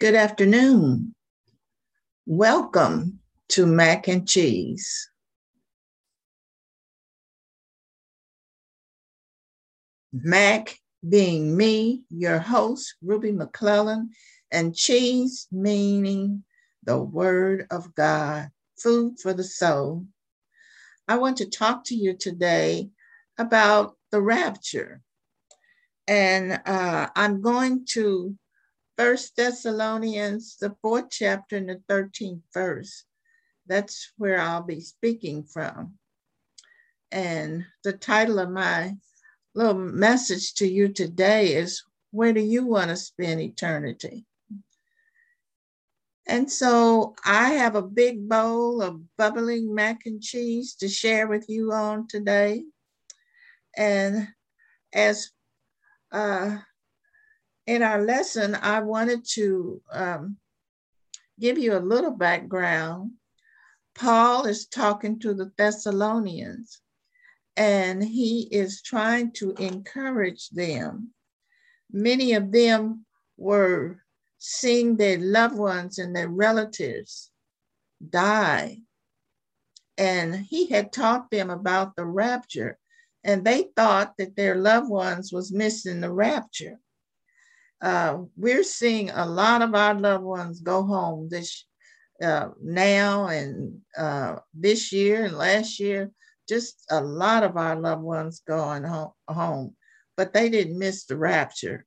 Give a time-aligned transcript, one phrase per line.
[0.00, 1.12] Good afternoon.
[2.24, 5.10] Welcome to Mac and Cheese.
[10.12, 14.10] Mac being me, your host, Ruby McClellan,
[14.52, 16.44] and cheese meaning
[16.84, 20.06] the Word of God, food for the soul.
[21.08, 22.90] I want to talk to you today
[23.36, 25.00] about the rapture.
[26.06, 28.36] And uh, I'm going to
[28.98, 33.04] First Thessalonians, the fourth chapter and the 13th verse.
[33.68, 35.94] That's where I'll be speaking from.
[37.12, 38.96] And the title of my
[39.54, 44.26] little message to you today is Where do you want to spend eternity?
[46.26, 51.48] And so I have a big bowl of bubbling mac and cheese to share with
[51.48, 52.64] you on today.
[53.76, 54.26] And
[54.92, 55.30] as
[56.10, 56.58] uh,
[57.68, 60.38] in our lesson, I wanted to um,
[61.38, 63.10] give you a little background.
[63.94, 66.80] Paul is talking to the Thessalonians,
[67.58, 71.12] and he is trying to encourage them.
[71.92, 73.04] Many of them
[73.36, 73.98] were
[74.38, 77.30] seeing their loved ones and their relatives
[78.08, 78.78] die.
[79.98, 82.78] And he had taught them about the rapture,
[83.24, 86.78] and they thought that their loved ones was missing the rapture
[87.80, 91.64] uh, we're seeing a lot of our loved ones go home this
[92.22, 96.10] uh, now and uh, this year and last year.
[96.48, 99.76] Just a lot of our loved ones going ho- home,
[100.16, 101.84] but they didn't miss the rapture.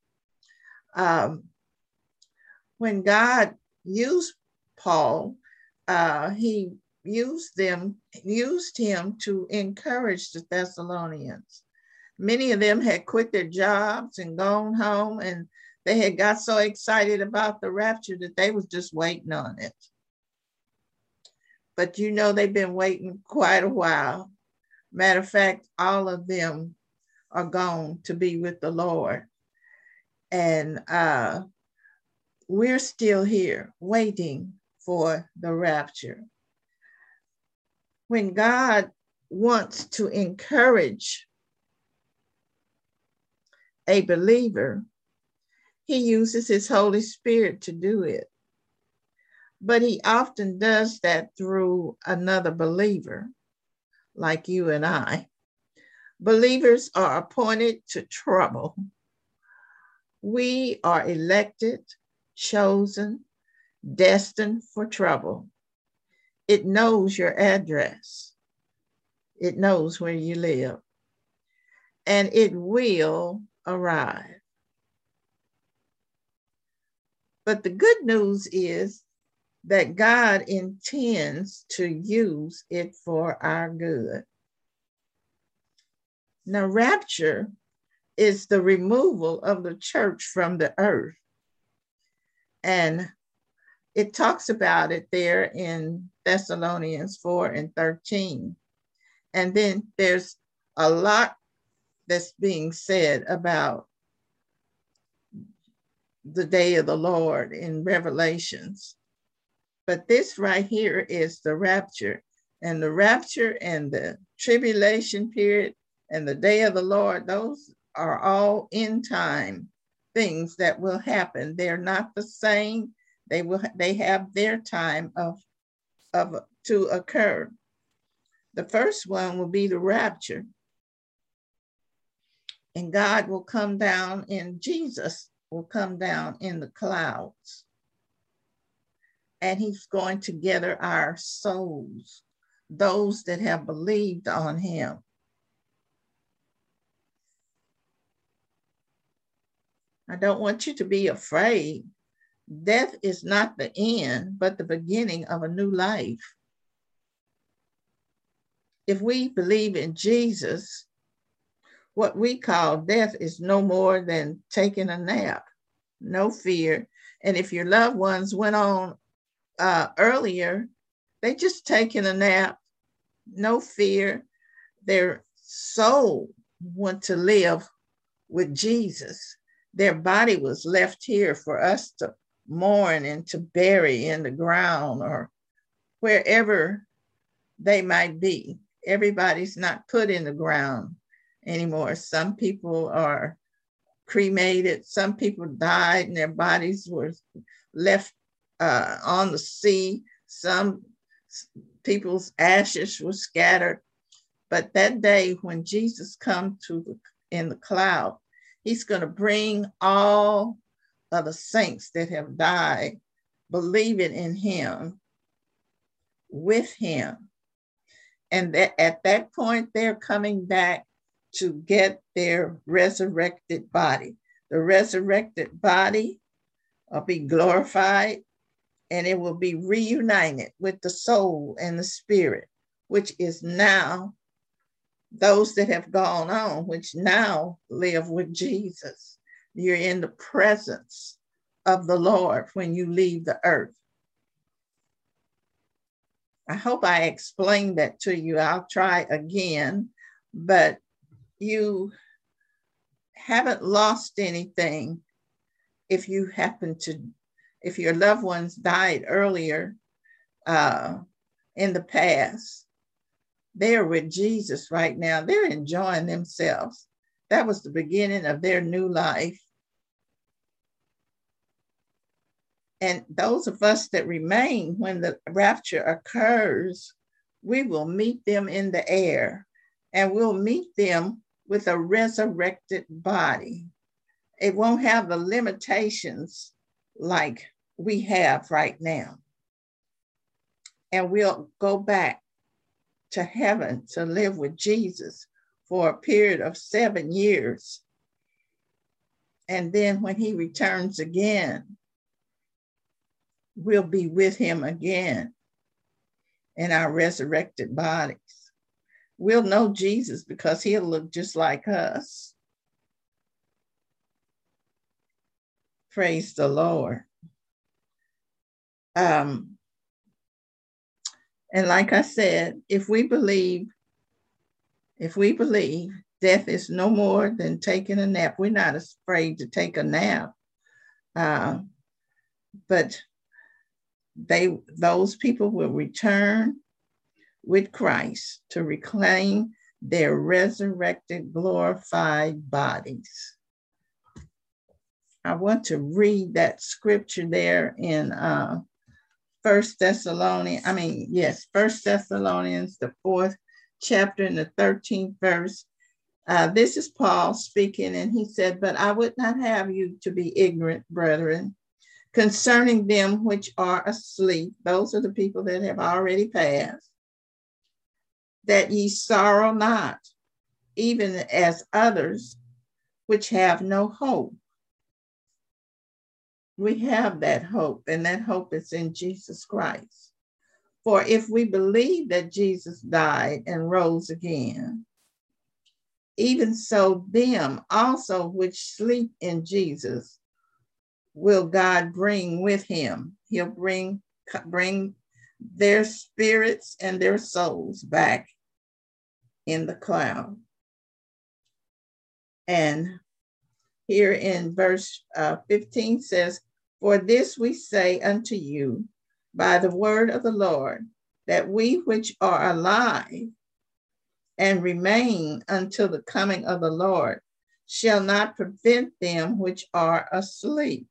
[0.96, 1.46] Um,
[2.78, 4.34] when God used
[4.80, 5.36] Paul,
[5.88, 11.64] uh, he used them, used him to encourage the Thessalonians.
[12.20, 15.48] Many of them had quit their jobs and gone home, and
[15.86, 19.74] they had got so excited about the rapture that they was just waiting on it.
[21.76, 24.32] But you know, they've been waiting quite a while.
[24.94, 26.76] Matter of fact, all of them
[27.32, 29.26] are gone to be with the Lord.
[30.30, 31.42] And uh,
[32.48, 34.54] we're still here waiting
[34.86, 36.22] for the rapture.
[38.08, 38.92] When God
[39.30, 41.26] wants to encourage
[43.88, 44.84] a believer,
[45.92, 48.32] he uses his Holy Spirit to do it.
[49.60, 53.28] But he often does that through another believer,
[54.16, 55.28] like you and I.
[56.18, 58.78] Believers are appointed to trouble.
[60.22, 61.84] We are elected,
[62.36, 63.26] chosen,
[63.84, 65.50] destined for trouble.
[66.48, 68.32] It knows your address,
[69.36, 70.80] it knows where you live,
[72.06, 74.41] and it will arrive.
[77.52, 79.04] But the good news is
[79.66, 84.24] that God intends to use it for our good.
[86.46, 87.52] Now, rapture
[88.16, 91.18] is the removal of the church from the earth.
[92.64, 93.10] And
[93.96, 98.56] it talks about it there in Thessalonians 4 and 13.
[99.34, 100.38] And then there's
[100.78, 101.36] a lot
[102.08, 103.88] that's being said about
[106.24, 108.96] the day of the Lord in Revelations.
[109.88, 112.24] But this right here is the rapture.
[112.62, 115.74] And the rapture and the tribulation period
[116.12, 119.70] and the day of the Lord, those are all in time
[120.14, 121.56] things that will happen.
[121.56, 122.92] They're not the same.
[123.30, 125.42] They will they have their time of
[126.14, 127.50] of to occur.
[128.54, 130.46] The first one will be the rapture.
[132.76, 137.66] And God will come down in Jesus will come down in the clouds.
[139.42, 142.24] And he's going to gather our souls,
[142.70, 145.00] those that have believed on him.
[150.10, 151.86] I don't want you to be afraid.
[152.64, 156.36] Death is not the end, but the beginning of a new life.
[158.88, 160.86] If we believe in Jesus,
[161.94, 165.46] what we call death is no more than taking a nap,
[166.00, 166.88] no fear.
[167.24, 168.98] And if your loved ones went on
[169.60, 170.68] uh, earlier,
[171.22, 172.58] they just taking a nap,
[173.32, 174.26] no fear.
[174.86, 176.30] Their soul
[176.64, 177.70] went to live
[178.30, 179.38] with Jesus.
[179.74, 182.14] Their body was left here for us to
[182.48, 185.30] mourn and to bury in the ground or
[186.00, 186.86] wherever
[187.60, 188.60] they might be.
[188.88, 190.96] Everybody's not put in the ground
[191.46, 191.96] anymore.
[191.96, 193.38] Some people are
[194.08, 194.86] cremated.
[194.86, 197.14] Some people died and their bodies were
[197.74, 198.14] left
[198.60, 200.04] uh, on the sea.
[200.28, 200.84] Some
[201.84, 203.80] people's ashes were scattered.
[204.50, 207.00] But that day when Jesus comes to the
[207.32, 208.18] in the cloud,
[208.64, 210.58] he's going to bring all
[211.12, 213.00] of the saints that have died,
[213.50, 215.00] believing in him,
[216.30, 217.30] with him.
[218.30, 220.86] And that at that point, they're coming back
[221.34, 224.16] to get their resurrected body.
[224.50, 226.20] The resurrected body
[226.90, 228.20] will be glorified
[228.90, 232.50] and it will be reunited with the soul and the spirit,
[232.88, 234.14] which is now
[235.12, 239.18] those that have gone on, which now live with Jesus.
[239.54, 241.18] You're in the presence
[241.66, 243.76] of the Lord when you leave the earth.
[246.50, 248.38] I hope I explained that to you.
[248.38, 249.90] I'll try again,
[250.34, 250.80] but
[251.42, 251.92] you
[253.14, 255.02] haven't lost anything
[255.90, 257.00] if you happen to,
[257.62, 259.76] if your loved ones died earlier
[260.48, 260.98] uh,
[261.56, 262.66] in the past.
[263.54, 265.22] They're with Jesus right now.
[265.22, 266.88] They're enjoying themselves.
[267.30, 269.42] That was the beginning of their new life.
[272.80, 276.94] And those of us that remain when the rapture occurs,
[277.44, 279.46] we will meet them in the air
[279.94, 281.22] and we'll meet them
[281.52, 283.66] with a resurrected body.
[284.40, 286.54] It won't have the limitations
[286.98, 287.46] like
[287.76, 289.18] we have right now.
[290.94, 292.22] And we'll go back
[293.12, 295.28] to heaven to live with Jesus
[295.68, 297.82] for a period of seven years.
[299.50, 301.76] And then when he returns again,
[303.58, 305.34] we'll be with him again
[306.56, 308.41] in our resurrected bodies.
[309.22, 312.34] We'll know Jesus because he'll look just like us.
[315.92, 317.04] Praise the Lord.
[318.96, 319.58] Um,
[321.54, 323.68] and like I said, if we believe,
[324.98, 329.46] if we believe death is no more than taking a nap, we're not afraid to
[329.46, 330.32] take a nap.
[331.16, 331.60] Uh,
[332.68, 333.00] but
[334.16, 336.56] they those people will return
[337.44, 339.52] with Christ to reclaim
[339.82, 343.38] their resurrected, glorified bodies.
[345.24, 348.62] I want to read that scripture there in uh,
[349.44, 350.66] First Thessalonians.
[350.66, 353.36] I mean, yes, First Thessalonians, the fourth
[353.82, 355.66] chapter and the 13th verse.
[356.28, 360.12] Uh, this is Paul speaking, and he said, But I would not have you to
[360.12, 361.56] be ignorant, brethren,
[362.14, 366.91] concerning them which are asleep, those are the people that have already passed,
[368.46, 370.00] that ye sorrow not,
[370.76, 372.38] even as others
[373.08, 374.34] which have no hope.
[376.58, 380.12] We have that hope, and that hope is in Jesus Christ.
[380.84, 384.86] For if we believe that Jesus died and rose again,
[386.18, 390.20] even so, them also which sleep in Jesus
[391.14, 393.18] will God bring with him.
[393.30, 394.02] He'll bring
[394.46, 394.96] bring
[395.56, 398.30] their spirits and their souls back
[399.46, 400.38] in the cloud.
[402.48, 403.00] And
[403.88, 406.42] here in verse uh, 15 says,
[406.80, 408.86] For this we say unto you
[409.34, 410.88] by the word of the Lord,
[411.28, 413.30] that we which are alive
[414.38, 417.22] and remain until the coming of the Lord
[417.68, 420.88] shall not prevent them which are asleep.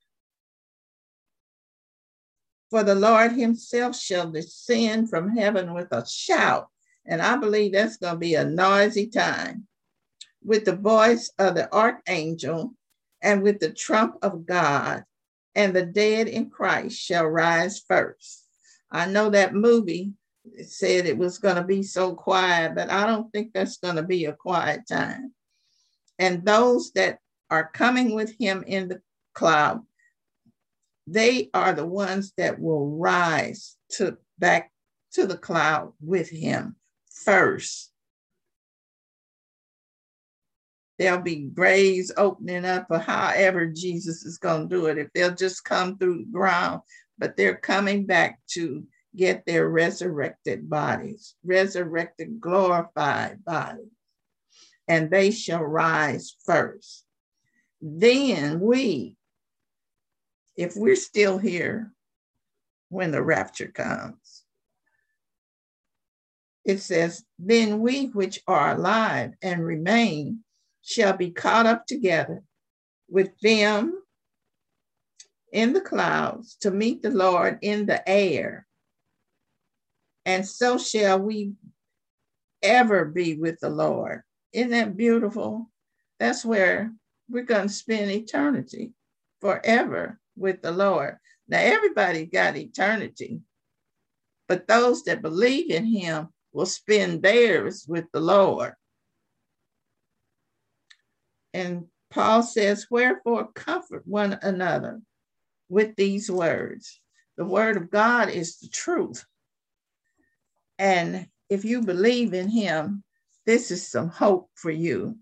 [2.71, 6.69] For the Lord himself shall descend from heaven with a shout.
[7.05, 9.67] And I believe that's going to be a noisy time
[10.43, 12.75] with the voice of the archangel
[13.23, 15.05] and with the trump of God,
[15.55, 18.45] and the dead in Christ shall rise first.
[18.91, 20.12] I know that movie
[20.65, 24.03] said it was going to be so quiet, but I don't think that's going to
[24.03, 25.35] be a quiet time.
[26.19, 27.19] And those that
[27.50, 29.03] are coming with him in the
[29.35, 29.83] cloud
[31.07, 34.71] they are the ones that will rise to back
[35.12, 36.76] to the cloud with him
[37.25, 37.90] first.
[40.99, 44.99] There'll be graves opening up, or however Jesus is going to do it.
[44.99, 46.83] If they'll just come through the ground,
[47.19, 48.85] but they're coming back to
[49.16, 53.90] get their resurrected bodies, resurrected, glorified bodies,
[54.87, 57.04] and they shall rise first.
[57.80, 59.16] Then we,
[60.61, 61.90] if we're still here
[62.90, 64.45] when the rapture comes.
[66.67, 70.40] It says, Then we which are alive and remain
[70.83, 72.43] shall be caught up together
[73.09, 74.02] with them
[75.50, 78.67] in the clouds to meet the Lord in the air.
[80.26, 81.55] And so shall we
[82.62, 84.21] ever be with the Lord.
[84.52, 85.71] Isn't that beautiful?
[86.19, 86.93] That's where
[87.31, 88.93] we're going to spend eternity
[89.40, 91.16] forever with the Lord.
[91.49, 93.40] Now, everybody got eternity,
[94.49, 98.75] but those that believe in Him will spend theirs with the Lord.
[101.52, 105.00] And Paul says, Wherefore comfort one another
[105.68, 107.00] with these words.
[107.37, 109.25] The word of God is the truth.
[110.78, 113.02] And if you believe in him,
[113.46, 115.16] this is some hope for you.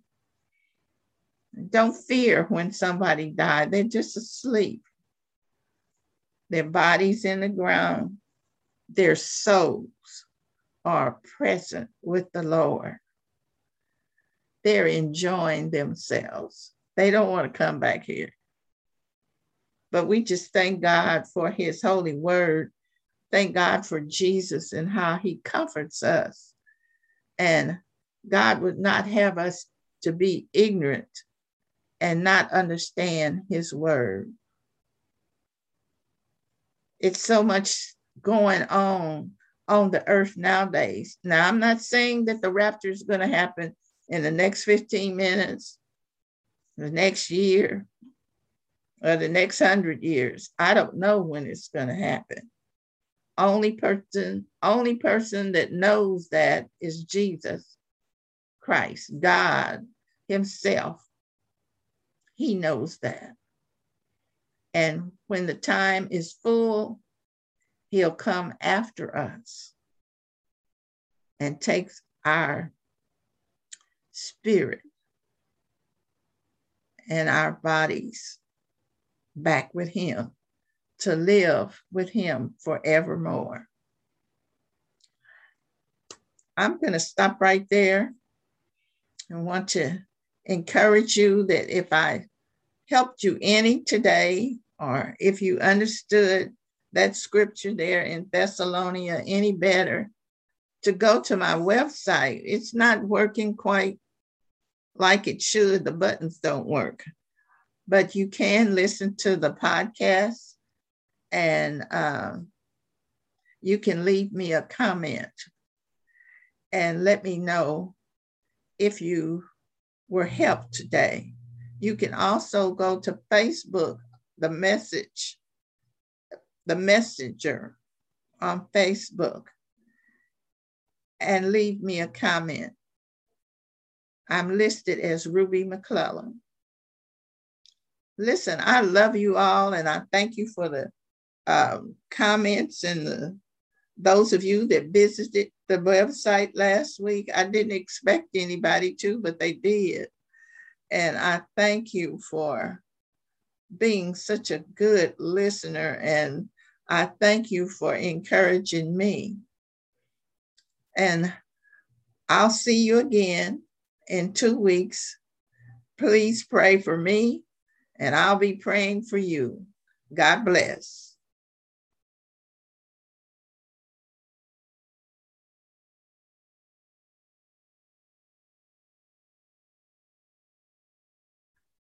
[1.70, 4.82] Don't fear when somebody died, they're just asleep.
[6.50, 8.19] Their bodies in the ground,
[8.88, 9.90] their souls
[10.85, 12.97] are present with the Lord.
[14.64, 16.73] They're enjoying themselves.
[16.97, 18.33] They don't want to come back here.
[19.93, 22.73] But we just thank God for his holy word.
[23.31, 26.52] Thank God for Jesus and how he comforts us.
[27.38, 27.78] And
[28.28, 29.67] God would not have us
[30.02, 31.09] to be ignorant
[32.00, 34.33] and not understand his word.
[37.00, 39.33] It's so much going on
[39.69, 41.19] on the earth nowadays.
[41.23, 43.76] Now, I'm not saying that the rapture is going to happen
[44.09, 45.78] in the next 15 minutes,
[46.76, 47.87] the next year,
[49.02, 50.50] or the next hundred years.
[50.59, 52.50] I don't know when it's going to happen.
[53.37, 57.76] Only person, only person that knows that is Jesus
[58.61, 59.87] Christ, God
[60.26, 61.05] Himself.
[62.35, 63.35] He knows that.
[64.75, 67.00] And when the time is full,
[67.90, 69.72] He'll come after us
[71.40, 71.90] and take
[72.25, 72.72] our
[74.12, 74.80] spirit
[77.08, 78.38] and our bodies
[79.34, 80.32] back with him
[81.00, 83.66] to live with him forevermore.
[86.56, 88.12] I'm going to stop right there
[89.30, 90.00] and want to
[90.44, 92.26] encourage you that if I
[92.88, 96.52] helped you any today, or if you understood
[96.92, 100.11] that scripture there in Thessalonica any better,
[100.83, 102.40] to go to my website.
[102.45, 103.99] It's not working quite
[104.95, 105.85] like it should.
[105.85, 107.04] The buttons don't work
[107.88, 110.52] but you can listen to the podcast
[111.33, 112.37] and uh,
[113.62, 115.33] you can leave me a comment
[116.71, 117.95] and let me know
[118.78, 119.42] if you
[120.09, 121.33] were helped today.
[121.80, 123.99] You can also go to Facebook,
[124.38, 125.38] the message,
[126.66, 127.76] the messenger
[128.40, 129.44] on Facebook,
[131.20, 132.73] and leave me a comment.
[134.30, 136.40] I'm listed as Ruby McClellan
[138.18, 140.90] listen, I love you all, and I thank you for the
[141.47, 143.38] um, comments and the,
[143.97, 147.30] those of you that visited the website last week.
[147.35, 150.08] I didn't expect anybody to, but they did.
[150.90, 152.83] And I thank you for
[153.76, 155.99] being such a good listener.
[156.02, 156.49] And
[156.88, 159.37] I thank you for encouraging me.
[160.97, 161.33] And
[162.28, 163.62] I'll see you again
[164.09, 165.18] in two weeks.
[165.99, 167.42] Please pray for me
[167.97, 169.66] and I'll be praying for you.
[170.14, 171.07] God bless.